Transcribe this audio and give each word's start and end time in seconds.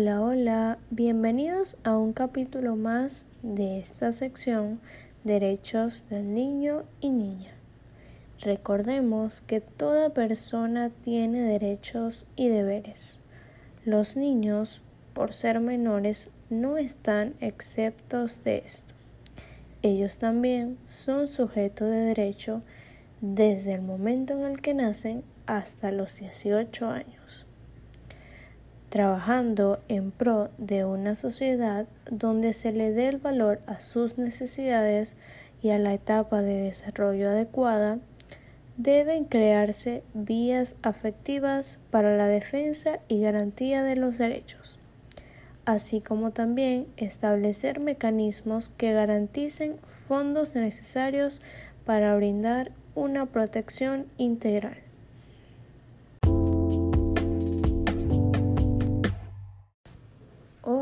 Hola, 0.00 0.22
hola, 0.22 0.78
bienvenidos 0.90 1.76
a 1.82 1.98
un 1.98 2.12
capítulo 2.12 2.76
más 2.76 3.26
de 3.42 3.80
esta 3.80 4.12
sección 4.12 4.80
Derechos 5.24 6.08
del 6.08 6.34
Niño 6.34 6.84
y 7.00 7.10
Niña. 7.10 7.50
Recordemos 8.40 9.40
que 9.40 9.60
toda 9.60 10.10
persona 10.10 10.90
tiene 10.90 11.40
derechos 11.40 12.28
y 12.36 12.48
deberes. 12.48 13.18
Los 13.84 14.14
niños, 14.14 14.82
por 15.14 15.32
ser 15.32 15.58
menores, 15.58 16.30
no 16.48 16.76
están 16.76 17.34
exceptos 17.40 18.44
de 18.44 18.58
esto. 18.58 18.94
Ellos 19.82 20.20
también 20.20 20.78
son 20.86 21.26
sujetos 21.26 21.90
de 21.90 21.96
derecho 21.96 22.62
desde 23.20 23.74
el 23.74 23.82
momento 23.82 24.34
en 24.34 24.44
el 24.44 24.60
que 24.60 24.74
nacen 24.74 25.24
hasta 25.46 25.90
los 25.90 26.20
18 26.20 26.86
años 26.86 27.47
trabajando 28.88 29.80
en 29.88 30.10
pro 30.10 30.48
de 30.58 30.84
una 30.84 31.14
sociedad 31.14 31.86
donde 32.10 32.52
se 32.52 32.72
le 32.72 32.92
dé 32.92 33.08
el 33.08 33.18
valor 33.18 33.60
a 33.66 33.80
sus 33.80 34.18
necesidades 34.18 35.16
y 35.62 35.70
a 35.70 35.78
la 35.78 35.92
etapa 35.92 36.42
de 36.42 36.62
desarrollo 36.62 37.30
adecuada, 37.30 37.98
deben 38.76 39.24
crearse 39.24 40.02
vías 40.14 40.76
afectivas 40.82 41.78
para 41.90 42.16
la 42.16 42.28
defensa 42.28 43.00
y 43.08 43.20
garantía 43.20 43.82
de 43.82 43.96
los 43.96 44.18
derechos, 44.18 44.78
así 45.64 46.00
como 46.00 46.30
también 46.30 46.86
establecer 46.96 47.80
mecanismos 47.80 48.70
que 48.76 48.92
garanticen 48.92 49.78
fondos 49.86 50.54
necesarios 50.54 51.40
para 51.84 52.14
brindar 52.14 52.70
una 52.94 53.26
protección 53.26 54.06
integral. 54.16 54.87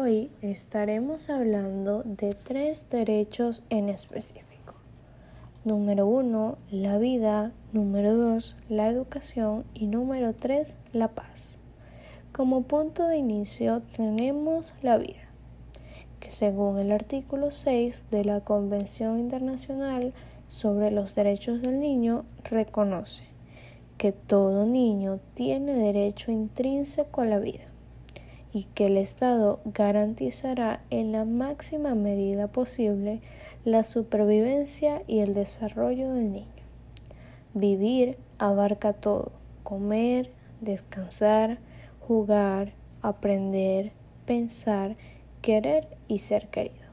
Hoy 0.07 0.31
estaremos 0.41 1.31
hablando 1.31 2.05
de 2.05 2.33
tres 2.33 2.89
derechos 2.91 3.65
en 3.71 3.89
específico. 3.89 4.75
Número 5.65 6.07
uno, 6.07 6.59
la 6.71 6.97
vida. 6.97 7.51
Número 7.73 8.15
dos, 8.15 8.57
la 8.69 8.87
educación. 8.87 9.65
Y 9.75 9.87
número 9.87 10.33
tres, 10.33 10.77
la 10.93 11.09
paz. 11.09 11.59
Como 12.31 12.63
punto 12.63 13.09
de 13.09 13.17
inicio 13.17 13.83
tenemos 13.97 14.75
la 14.81 14.97
vida, 14.97 15.27
que 16.21 16.31
según 16.31 16.79
el 16.79 16.93
artículo 16.93 17.51
6 17.51 18.05
de 18.13 18.25
la 18.25 18.43
Convención 18.43 19.19
Internacional 19.19 20.13
sobre 20.47 20.93
los 20.93 21.17
Derechos 21.17 21.63
del 21.63 21.81
Niño 21.81 22.25
reconoce 22.45 23.25
que 23.99 24.13
todo 24.13 24.67
niño 24.67 25.19
tiene 25.35 25.75
derecho 25.75 26.31
intrínseco 26.31 27.23
a 27.23 27.27
la 27.27 27.41
vida 27.41 27.65
y 28.57 28.65
que 28.73 28.87
el 28.87 28.97
Estado 28.97 29.61
garantizará 29.67 30.81
en 30.89 31.13
la 31.13 31.27
máxima 31.27 31.95
medida 31.95 32.47
posible 32.47 33.21
la 33.67 33.83
supervivencia 33.83 35.03
y 35.07 35.19
el 35.19 35.35
desarrollo 35.35 36.15
del 36.15 36.33
niño. 36.33 36.65
Vivir 37.53 38.17
abarca 38.39 38.95
todo, 38.95 39.33
comer, 39.63 40.31
descansar, 40.63 41.59
jugar, 42.01 42.73
aprender, 43.03 43.93
pensar, 44.25 44.97
querer 45.43 45.87
y 46.09 46.21
ser 46.21 46.49
querido. 46.49 46.87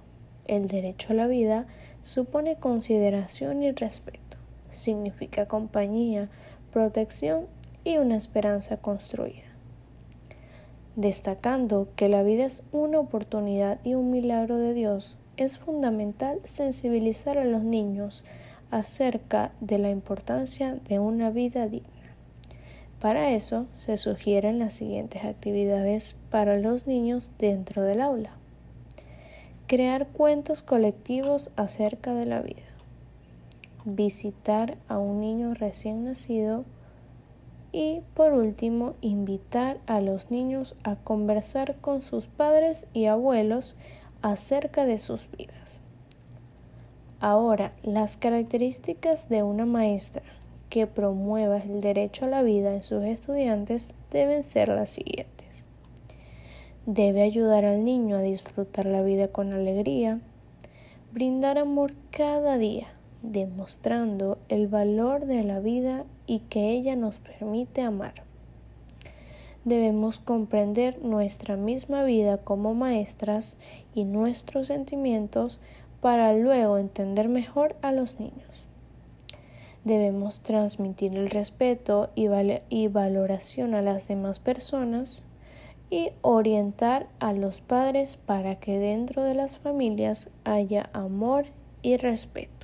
El 0.47 0.67
derecho 0.67 1.13
a 1.13 1.15
la 1.15 1.27
vida 1.27 1.65
supone 2.01 2.57
consideración 2.57 3.63
y 3.63 3.71
respeto, 3.71 4.35
significa 4.69 5.45
compañía, 5.45 6.27
protección 6.73 7.45
y 7.85 7.99
una 7.99 8.17
esperanza 8.17 8.75
construida 8.75 9.52
destacando 10.95 11.87
que 11.95 12.09
la 12.09 12.23
vida 12.23 12.45
es 12.45 12.63
una 12.71 12.99
oportunidad 12.99 13.79
y 13.83 13.95
un 13.95 14.11
milagro 14.11 14.57
de 14.57 14.73
Dios, 14.73 15.17
es 15.37 15.57
fundamental 15.57 16.39
sensibilizar 16.43 17.37
a 17.37 17.45
los 17.45 17.63
niños 17.63 18.23
acerca 18.69 19.51
de 19.59 19.79
la 19.79 19.89
importancia 19.89 20.77
de 20.87 20.99
una 20.99 21.29
vida 21.29 21.67
digna. 21.67 21.89
Para 22.99 23.31
eso 23.31 23.65
se 23.73 23.97
sugieren 23.97 24.59
las 24.59 24.73
siguientes 24.73 25.25
actividades 25.25 26.15
para 26.29 26.57
los 26.57 26.87
niños 26.87 27.31
dentro 27.37 27.81
del 27.81 28.01
aula. 28.01 28.31
Crear 29.67 30.07
cuentos 30.07 30.61
colectivos 30.61 31.51
acerca 31.55 32.13
de 32.13 32.25
la 32.25 32.41
vida. 32.41 32.61
Visitar 33.85 34.77
a 34.87 34.99
un 34.99 35.19
niño 35.19 35.53
recién 35.53 36.05
nacido 36.05 36.63
y 37.73 38.03
por 38.13 38.33
último, 38.33 38.93
invitar 39.01 39.79
a 39.87 39.99
los 39.99 40.29
niños 40.29 40.75
a 40.83 40.95
conversar 40.95 41.75
con 41.81 42.03
sus 42.03 42.27
padres 42.27 42.87
y 42.93 43.05
abuelos 43.07 43.75
acerca 44.21 44.85
de 44.85 44.99
sus 44.99 45.29
vidas. 45.31 45.81
Ahora, 47.19 47.73
las 47.81 48.15
características 48.15 49.27
de 49.27 49.41
una 49.41 49.65
maestra 49.65 50.21
que 50.69 50.85
promueva 50.87 51.57
el 51.57 51.81
derecho 51.81 52.25
a 52.25 52.29
la 52.29 52.43
vida 52.43 52.73
en 52.73 52.83
sus 52.83 53.03
estudiantes 53.03 53.95
deben 54.11 54.43
ser 54.43 54.69
las 54.69 54.91
siguientes. 54.91 55.65
Debe 56.85 57.23
ayudar 57.23 57.65
al 57.65 57.83
niño 57.83 58.17
a 58.17 58.21
disfrutar 58.21 58.85
la 58.85 59.01
vida 59.01 59.29
con 59.29 59.51
alegría, 59.51 60.19
brindar 61.11 61.57
amor 61.57 61.93
cada 62.11 62.57
día, 62.57 62.87
demostrando 63.23 64.37
el 64.49 64.67
valor 64.67 65.25
de 65.25 65.43
la 65.43 65.59
vida 65.59 66.05
y 66.27 66.39
que 66.39 66.71
ella 66.71 66.95
nos 66.95 67.19
permite 67.19 67.81
amar. 67.81 68.13
Debemos 69.65 70.19
comprender 70.19 71.03
nuestra 71.03 71.55
misma 71.55 72.03
vida 72.03 72.37
como 72.37 72.73
maestras 72.73 73.57
y 73.95 74.03
nuestros 74.03 74.67
sentimientos 74.67 75.59
para 76.01 76.33
luego 76.33 76.77
entender 76.77 77.29
mejor 77.29 77.77
a 77.81 77.93
los 77.93 78.19
niños. 78.19 78.67
Debemos 79.85 80.41
transmitir 80.41 81.17
el 81.17 81.29
respeto 81.29 82.09
y, 82.15 82.27
y 82.69 82.87
valoración 82.87 83.73
a 83.73 83.81
las 83.81 84.07
demás 84.07 84.39
personas 84.39 85.23
y 85.89 86.11
orientar 86.21 87.07
a 87.19 87.33
los 87.33 87.61
padres 87.61 88.17
para 88.17 88.55
que 88.59 88.79
dentro 88.79 89.23
de 89.23 89.35
las 89.35 89.57
familias 89.57 90.29
haya 90.43 90.89
amor 90.93 91.45
y 91.81 91.97
respeto. 91.97 92.62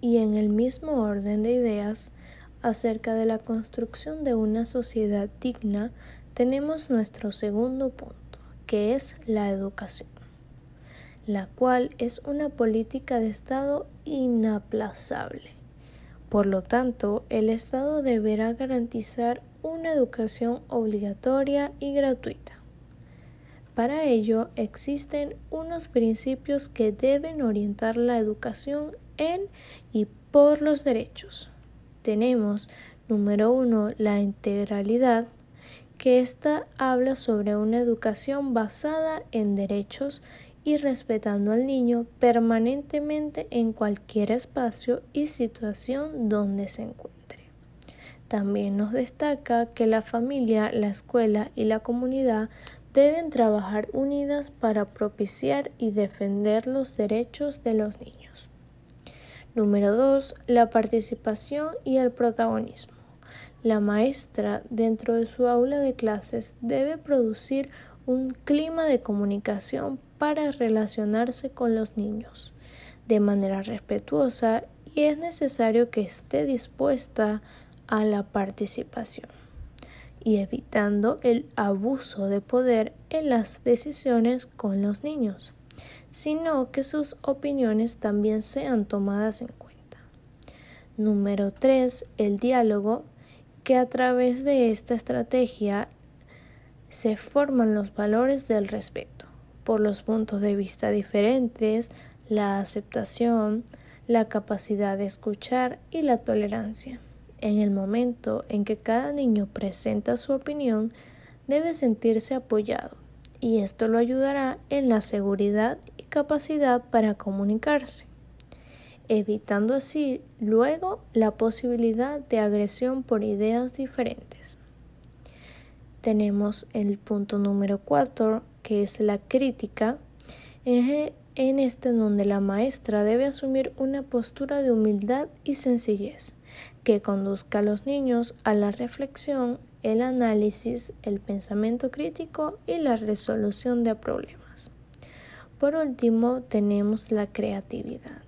Y 0.00 0.18
en 0.18 0.34
el 0.34 0.48
mismo 0.48 1.02
orden 1.02 1.42
de 1.42 1.52
ideas 1.52 2.12
acerca 2.62 3.14
de 3.14 3.26
la 3.26 3.38
construcción 3.38 4.24
de 4.24 4.34
una 4.34 4.64
sociedad 4.64 5.28
digna, 5.40 5.92
tenemos 6.34 6.90
nuestro 6.90 7.32
segundo 7.32 7.90
punto, 7.90 8.38
que 8.66 8.94
es 8.94 9.16
la 9.26 9.50
educación, 9.50 10.08
la 11.26 11.46
cual 11.46 11.90
es 11.98 12.20
una 12.24 12.48
política 12.48 13.20
de 13.20 13.28
Estado 13.28 13.86
inaplazable. 14.04 15.50
Por 16.28 16.46
lo 16.46 16.62
tanto, 16.62 17.24
el 17.30 17.50
Estado 17.50 18.02
deberá 18.02 18.52
garantizar 18.52 19.42
una 19.62 19.92
educación 19.92 20.60
obligatoria 20.68 21.72
y 21.80 21.94
gratuita. 21.94 22.60
Para 23.76 24.04
ello 24.04 24.48
existen 24.56 25.36
unos 25.50 25.88
principios 25.88 26.70
que 26.70 26.92
deben 26.92 27.42
orientar 27.42 27.98
la 27.98 28.16
educación 28.16 28.96
en 29.18 29.42
y 29.92 30.06
por 30.30 30.62
los 30.62 30.82
derechos. 30.82 31.50
Tenemos, 32.00 32.70
número 33.06 33.52
uno, 33.52 33.90
la 33.98 34.18
integralidad, 34.18 35.26
que 35.98 36.20
ésta 36.20 36.66
habla 36.78 37.16
sobre 37.16 37.54
una 37.54 37.76
educación 37.76 38.54
basada 38.54 39.22
en 39.30 39.54
derechos 39.56 40.22
y 40.64 40.78
respetando 40.78 41.52
al 41.52 41.66
niño 41.66 42.06
permanentemente 42.18 43.46
en 43.50 43.74
cualquier 43.74 44.30
espacio 44.30 45.02
y 45.12 45.26
situación 45.26 46.30
donde 46.30 46.68
se 46.68 46.80
encuentre. 46.80 47.16
También 48.28 48.76
nos 48.78 48.92
destaca 48.92 49.66
que 49.66 49.86
la 49.86 50.02
familia, 50.02 50.72
la 50.72 50.88
escuela 50.88 51.50
y 51.54 51.64
la 51.64 51.80
comunidad 51.80 52.48
deben 52.96 53.28
trabajar 53.28 53.90
unidas 53.92 54.50
para 54.50 54.86
propiciar 54.86 55.70
y 55.76 55.90
defender 55.90 56.66
los 56.66 56.96
derechos 56.96 57.62
de 57.62 57.74
los 57.74 58.00
niños. 58.00 58.48
Número 59.54 59.94
2. 59.94 60.34
La 60.46 60.70
participación 60.70 61.74
y 61.84 61.98
el 61.98 62.10
protagonismo. 62.10 62.96
La 63.62 63.80
maestra, 63.80 64.62
dentro 64.70 65.14
de 65.14 65.26
su 65.26 65.46
aula 65.46 65.78
de 65.78 65.92
clases, 65.92 66.56
debe 66.62 66.96
producir 66.96 67.68
un 68.06 68.30
clima 68.30 68.86
de 68.86 69.02
comunicación 69.02 70.00
para 70.16 70.50
relacionarse 70.50 71.50
con 71.50 71.74
los 71.74 71.98
niños 71.98 72.54
de 73.06 73.20
manera 73.20 73.60
respetuosa 73.60 74.64
y 74.94 75.02
es 75.02 75.18
necesario 75.18 75.90
que 75.90 76.00
esté 76.00 76.46
dispuesta 76.46 77.42
a 77.88 78.06
la 78.06 78.22
participación 78.22 79.28
y 80.26 80.36
evitando 80.36 81.20
el 81.22 81.46
abuso 81.56 82.26
de 82.26 82.42
poder 82.42 82.92
en 83.08 83.30
las 83.30 83.62
decisiones 83.64 84.46
con 84.46 84.82
los 84.82 85.02
niños 85.02 85.54
sino 86.16 86.70
que 86.70 86.82
sus 86.82 87.16
opiniones 87.20 87.98
también 87.98 88.40
sean 88.40 88.86
tomadas 88.86 89.42
en 89.42 89.48
cuenta. 89.48 89.98
Número 90.96 91.52
3. 91.52 92.06
El 92.16 92.38
diálogo 92.38 93.04
que 93.64 93.76
a 93.76 93.84
través 93.84 94.42
de 94.42 94.70
esta 94.70 94.94
estrategia 94.94 95.88
se 96.88 97.16
forman 97.16 97.74
los 97.74 97.94
valores 97.94 98.48
del 98.48 98.68
respeto 98.68 99.26
por 99.62 99.80
los 99.80 100.02
puntos 100.02 100.40
de 100.40 100.56
vista 100.56 100.90
diferentes, 100.90 101.90
la 102.30 102.60
aceptación, 102.60 103.64
la 104.06 104.26
capacidad 104.26 104.96
de 104.96 105.04
escuchar 105.04 105.80
y 105.90 106.00
la 106.00 106.18
tolerancia. 106.18 107.00
En 107.46 107.60
el 107.60 107.70
momento 107.70 108.44
en 108.48 108.64
que 108.64 108.76
cada 108.76 109.12
niño 109.12 109.46
presenta 109.46 110.16
su 110.16 110.32
opinión, 110.32 110.92
debe 111.46 111.74
sentirse 111.74 112.34
apoyado 112.34 112.96
y 113.38 113.58
esto 113.58 113.86
lo 113.86 113.98
ayudará 113.98 114.58
en 114.68 114.88
la 114.88 115.00
seguridad 115.00 115.78
y 115.96 116.02
capacidad 116.02 116.82
para 116.82 117.14
comunicarse, 117.14 118.08
evitando 119.06 119.74
así 119.74 120.22
luego 120.40 120.98
la 121.12 121.30
posibilidad 121.30 122.18
de 122.18 122.40
agresión 122.40 123.04
por 123.04 123.22
ideas 123.22 123.74
diferentes. 123.74 124.58
Tenemos 126.00 126.66
el 126.72 126.98
punto 126.98 127.38
número 127.38 127.78
4, 127.78 128.42
que 128.64 128.82
es 128.82 129.00
la 129.00 129.18
crítica, 129.18 129.98
en 130.64 131.58
este 131.60 131.92
donde 131.92 132.24
la 132.24 132.40
maestra 132.40 133.04
debe 133.04 133.24
asumir 133.24 133.72
una 133.76 134.02
postura 134.02 134.62
de 134.62 134.72
humildad 134.72 135.28
y 135.44 135.54
sencillez 135.54 136.34
que 136.86 137.02
conduzca 137.02 137.58
a 137.58 137.62
los 137.62 137.84
niños 137.84 138.36
a 138.44 138.54
la 138.54 138.70
reflexión 138.70 139.58
el 139.82 140.00
análisis, 140.02 140.92
el 141.02 141.18
pensamiento 141.18 141.90
crítico 141.90 142.60
y 142.64 142.78
la 142.78 142.94
resolución 142.94 143.82
de 143.82 143.96
problemas. 143.96 144.70
Por 145.58 145.74
último, 145.74 146.42
tenemos 146.42 147.10
la 147.10 147.26
creatividad. 147.26 148.22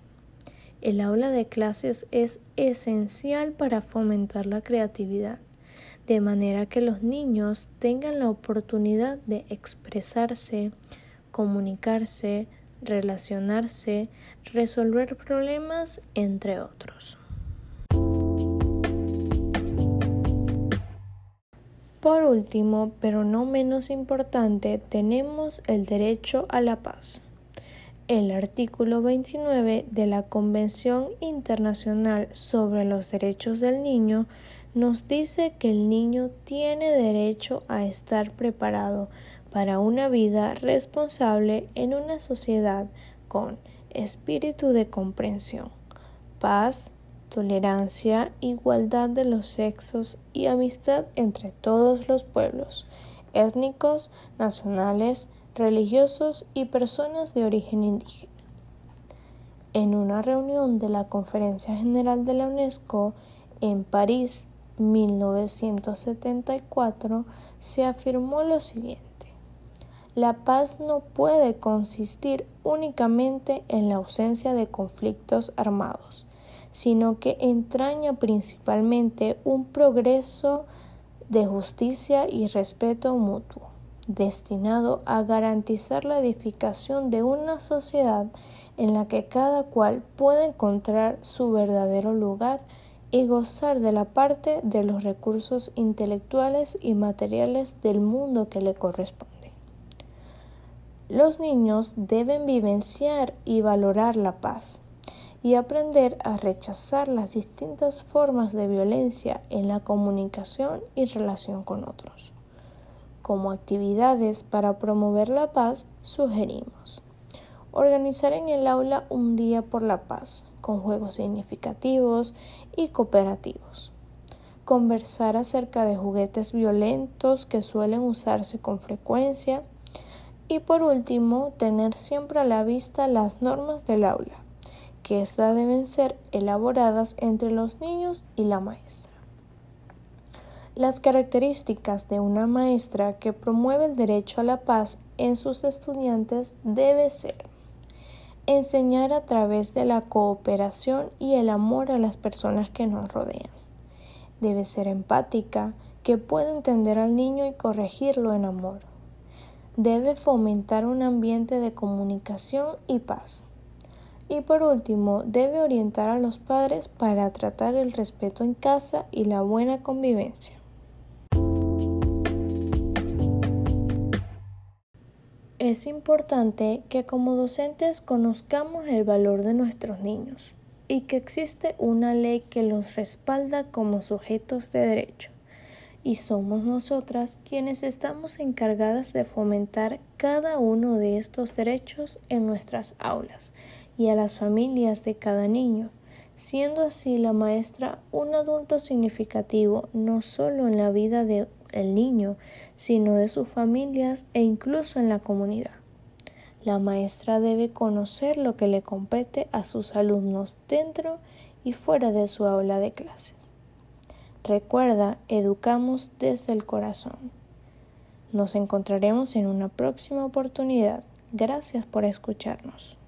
El 0.80 1.00
aula 1.00 1.30
de 1.30 1.46
clases 1.46 2.08
es 2.10 2.40
esencial 2.56 3.52
para 3.52 3.80
fomentar 3.80 4.46
la 4.46 4.60
creatividad, 4.60 5.38
de 6.08 6.20
manera 6.20 6.66
que 6.66 6.80
los 6.80 7.00
niños 7.00 7.68
tengan 7.78 8.18
la 8.18 8.28
oportunidad 8.28 9.18
de 9.18 9.44
expresarse, 9.50 10.72
comunicarse, 11.30 12.48
relacionarse, 12.82 14.08
resolver 14.52 15.16
problemas, 15.16 16.00
entre 16.16 16.60
otros. 16.60 17.18
Por 22.00 22.22
último, 22.22 22.92
pero 23.00 23.24
no 23.24 23.44
menos 23.44 23.90
importante, 23.90 24.78
tenemos 24.78 25.62
el 25.66 25.84
derecho 25.84 26.46
a 26.48 26.60
la 26.60 26.76
paz. 26.76 27.22
El 28.06 28.30
artículo 28.30 29.02
29 29.02 29.84
de 29.90 30.06
la 30.06 30.22
Convención 30.22 31.08
Internacional 31.20 32.28
sobre 32.30 32.84
los 32.84 33.10
Derechos 33.10 33.58
del 33.58 33.82
Niño 33.82 34.26
nos 34.74 35.08
dice 35.08 35.54
que 35.58 35.70
el 35.70 35.88
niño 35.88 36.30
tiene 36.44 36.90
derecho 36.90 37.64
a 37.66 37.84
estar 37.84 38.30
preparado 38.30 39.08
para 39.50 39.80
una 39.80 40.08
vida 40.08 40.54
responsable 40.54 41.68
en 41.74 41.94
una 41.94 42.20
sociedad 42.20 42.86
con 43.26 43.58
espíritu 43.90 44.68
de 44.68 44.86
comprensión, 44.86 45.70
paz, 46.38 46.92
tolerancia, 47.28 48.32
igualdad 48.40 49.08
de 49.08 49.24
los 49.24 49.46
sexos 49.46 50.18
y 50.32 50.46
amistad 50.46 51.06
entre 51.16 51.52
todos 51.52 52.08
los 52.08 52.24
pueblos, 52.24 52.86
étnicos, 53.34 54.10
nacionales, 54.38 55.28
religiosos 55.54 56.46
y 56.54 56.66
personas 56.66 57.34
de 57.34 57.44
origen 57.44 57.84
indígena. 57.84 58.32
En 59.74 59.94
una 59.94 60.22
reunión 60.22 60.78
de 60.78 60.88
la 60.88 61.08
Conferencia 61.08 61.76
General 61.76 62.24
de 62.24 62.34
la 62.34 62.46
UNESCO 62.46 63.12
en 63.60 63.84
París, 63.84 64.46
1974, 64.78 67.26
se 67.60 67.84
afirmó 67.84 68.42
lo 68.42 68.60
siguiente. 68.60 69.04
La 70.14 70.44
paz 70.44 70.80
no 70.80 71.00
puede 71.00 71.58
consistir 71.58 72.46
únicamente 72.64 73.62
en 73.68 73.88
la 73.88 73.96
ausencia 73.96 74.54
de 74.54 74.66
conflictos 74.66 75.52
armados, 75.56 76.26
sino 76.70 77.18
que 77.18 77.36
entraña 77.40 78.14
principalmente 78.14 79.38
un 79.44 79.64
progreso 79.64 80.64
de 81.28 81.46
justicia 81.46 82.26
y 82.28 82.46
respeto 82.46 83.16
mutuo, 83.16 83.62
destinado 84.06 85.02
a 85.04 85.22
garantizar 85.22 86.04
la 86.04 86.20
edificación 86.20 87.10
de 87.10 87.22
una 87.22 87.60
sociedad 87.60 88.26
en 88.76 88.94
la 88.94 89.06
que 89.06 89.26
cada 89.26 89.64
cual 89.64 90.02
pueda 90.16 90.46
encontrar 90.46 91.18
su 91.20 91.50
verdadero 91.52 92.14
lugar 92.14 92.60
y 93.10 93.26
gozar 93.26 93.80
de 93.80 93.92
la 93.92 94.04
parte 94.04 94.60
de 94.62 94.84
los 94.84 95.02
recursos 95.02 95.72
intelectuales 95.74 96.78
y 96.80 96.94
materiales 96.94 97.80
del 97.82 98.00
mundo 98.00 98.48
que 98.48 98.60
le 98.60 98.74
corresponde. 98.74 99.52
Los 101.08 101.40
niños 101.40 101.94
deben 101.96 102.44
vivenciar 102.44 103.32
y 103.46 103.62
valorar 103.62 104.16
la 104.16 104.32
paz, 104.40 104.82
y 105.42 105.54
aprender 105.54 106.18
a 106.24 106.36
rechazar 106.36 107.08
las 107.08 107.32
distintas 107.32 108.02
formas 108.02 108.52
de 108.52 108.66
violencia 108.66 109.42
en 109.50 109.68
la 109.68 109.80
comunicación 109.80 110.80
y 110.94 111.04
relación 111.06 111.62
con 111.62 111.88
otros. 111.88 112.32
Como 113.22 113.50
actividades 113.50 114.42
para 114.42 114.78
promover 114.78 115.28
la 115.28 115.52
paz, 115.52 115.86
sugerimos 116.02 117.02
organizar 117.72 118.32
en 118.32 118.48
el 118.48 118.66
aula 118.66 119.04
un 119.08 119.36
día 119.36 119.62
por 119.62 119.82
la 119.82 120.02
paz, 120.02 120.44
con 120.60 120.80
juegos 120.80 121.14
significativos 121.14 122.34
y 122.76 122.88
cooperativos. 122.88 123.92
Conversar 124.64 125.36
acerca 125.36 125.84
de 125.84 125.96
juguetes 125.96 126.52
violentos 126.52 127.46
que 127.46 127.62
suelen 127.62 128.00
usarse 128.00 128.58
con 128.58 128.80
frecuencia. 128.80 129.62
Y 130.48 130.60
por 130.60 130.82
último, 130.82 131.52
tener 131.56 131.96
siempre 131.96 132.40
a 132.40 132.44
la 132.44 132.64
vista 132.64 133.06
las 133.06 133.40
normas 133.42 133.86
del 133.86 134.04
aula 134.04 134.47
que 135.08 135.22
éstas 135.22 135.56
deben 135.56 135.86
ser 135.86 136.18
elaboradas 136.32 137.14
entre 137.16 137.50
los 137.50 137.80
niños 137.80 138.24
y 138.36 138.44
la 138.44 138.60
maestra. 138.60 139.10
Las 140.74 141.00
características 141.00 142.10
de 142.10 142.20
una 142.20 142.46
maestra 142.46 143.14
que 143.14 143.32
promueve 143.32 143.86
el 143.86 143.96
derecho 143.96 144.42
a 144.42 144.44
la 144.44 144.58
paz 144.58 144.98
en 145.16 145.36
sus 145.36 145.64
estudiantes 145.64 146.52
debe 146.62 147.08
ser 147.08 147.46
enseñar 148.44 149.14
a 149.14 149.22
través 149.24 149.72
de 149.72 149.86
la 149.86 150.02
cooperación 150.02 151.08
y 151.18 151.36
el 151.36 151.48
amor 151.48 151.90
a 151.90 151.96
las 151.96 152.18
personas 152.18 152.68
que 152.68 152.86
nos 152.86 153.10
rodean. 153.10 153.48
Debe 154.42 154.66
ser 154.66 154.88
empática, 154.88 155.72
que 156.02 156.18
pueda 156.18 156.54
entender 156.54 156.98
al 156.98 157.16
niño 157.16 157.46
y 157.46 157.54
corregirlo 157.54 158.34
en 158.34 158.44
amor. 158.44 158.80
Debe 159.78 160.16
fomentar 160.16 160.84
un 160.84 161.00
ambiente 161.00 161.60
de 161.60 161.72
comunicación 161.72 162.76
y 162.86 162.98
paz. 162.98 163.47
Y 164.28 164.42
por 164.42 164.62
último, 164.62 165.22
debe 165.24 165.60
orientar 165.60 166.10
a 166.10 166.18
los 166.18 166.38
padres 166.38 166.88
para 166.88 167.32
tratar 167.32 167.74
el 167.74 167.92
respeto 167.92 168.44
en 168.44 168.52
casa 168.52 169.06
y 169.10 169.24
la 169.24 169.40
buena 169.40 169.82
convivencia. 169.82 170.54
Es 175.58 175.86
importante 175.86 176.82
que 176.88 177.04
como 177.04 177.36
docentes 177.36 178.00
conozcamos 178.00 178.86
el 178.86 179.04
valor 179.04 179.42
de 179.42 179.54
nuestros 179.54 180.00
niños 180.00 180.54
y 180.88 181.02
que 181.02 181.16
existe 181.16 181.74
una 181.78 182.14
ley 182.14 182.40
que 182.40 182.62
los 182.62 182.96
respalda 182.96 183.64
como 183.64 184.02
sujetos 184.02 184.70
de 184.72 184.80
derecho. 184.80 185.32
Y 186.04 186.14
somos 186.14 186.62
nosotras 186.62 187.40
quienes 187.44 187.82
estamos 187.82 188.38
encargadas 188.38 189.12
de 189.12 189.24
fomentar 189.24 190.00
cada 190.16 190.58
uno 190.58 190.96
de 190.96 191.18
estos 191.18 191.56
derechos 191.56 192.20
en 192.28 192.46
nuestras 192.46 192.94
aulas 192.98 193.52
y 193.98 194.08
a 194.08 194.14
las 194.14 194.34
familias 194.34 195.04
de 195.04 195.16
cada 195.16 195.48
niño, 195.48 195.90
siendo 196.36 196.82
así 196.82 197.18
la 197.18 197.32
maestra 197.32 197.98
un 198.12 198.34
adulto 198.34 198.78
significativo 198.78 199.88
no 199.92 200.22
solo 200.22 200.68
en 200.68 200.78
la 200.78 200.90
vida 200.90 201.24
del 201.24 201.48
niño, 201.94 202.36
sino 202.76 203.16
de 203.16 203.28
sus 203.28 203.48
familias 203.48 204.24
e 204.34 204.42
incluso 204.42 205.00
en 205.00 205.08
la 205.08 205.18
comunidad. 205.18 205.72
La 206.62 206.78
maestra 206.78 207.40
debe 207.40 207.70
conocer 207.70 208.36
lo 208.36 208.56
que 208.56 208.68
le 208.68 208.82
compete 208.82 209.48
a 209.52 209.64
sus 209.64 209.96
alumnos 209.96 210.56
dentro 210.68 211.18
y 211.64 211.72
fuera 211.72 212.12
de 212.12 212.28
su 212.28 212.46
aula 212.46 212.78
de 212.78 212.92
clases. 212.92 213.34
Recuerda, 214.44 215.18
educamos 215.28 216.10
desde 216.20 216.52
el 216.52 216.64
corazón. 216.64 217.32
Nos 218.32 218.54
encontraremos 218.54 219.34
en 219.34 219.46
una 219.46 219.68
próxima 219.68 220.24
oportunidad. 220.24 221.02
Gracias 221.32 221.84
por 221.84 222.04
escucharnos. 222.04 222.98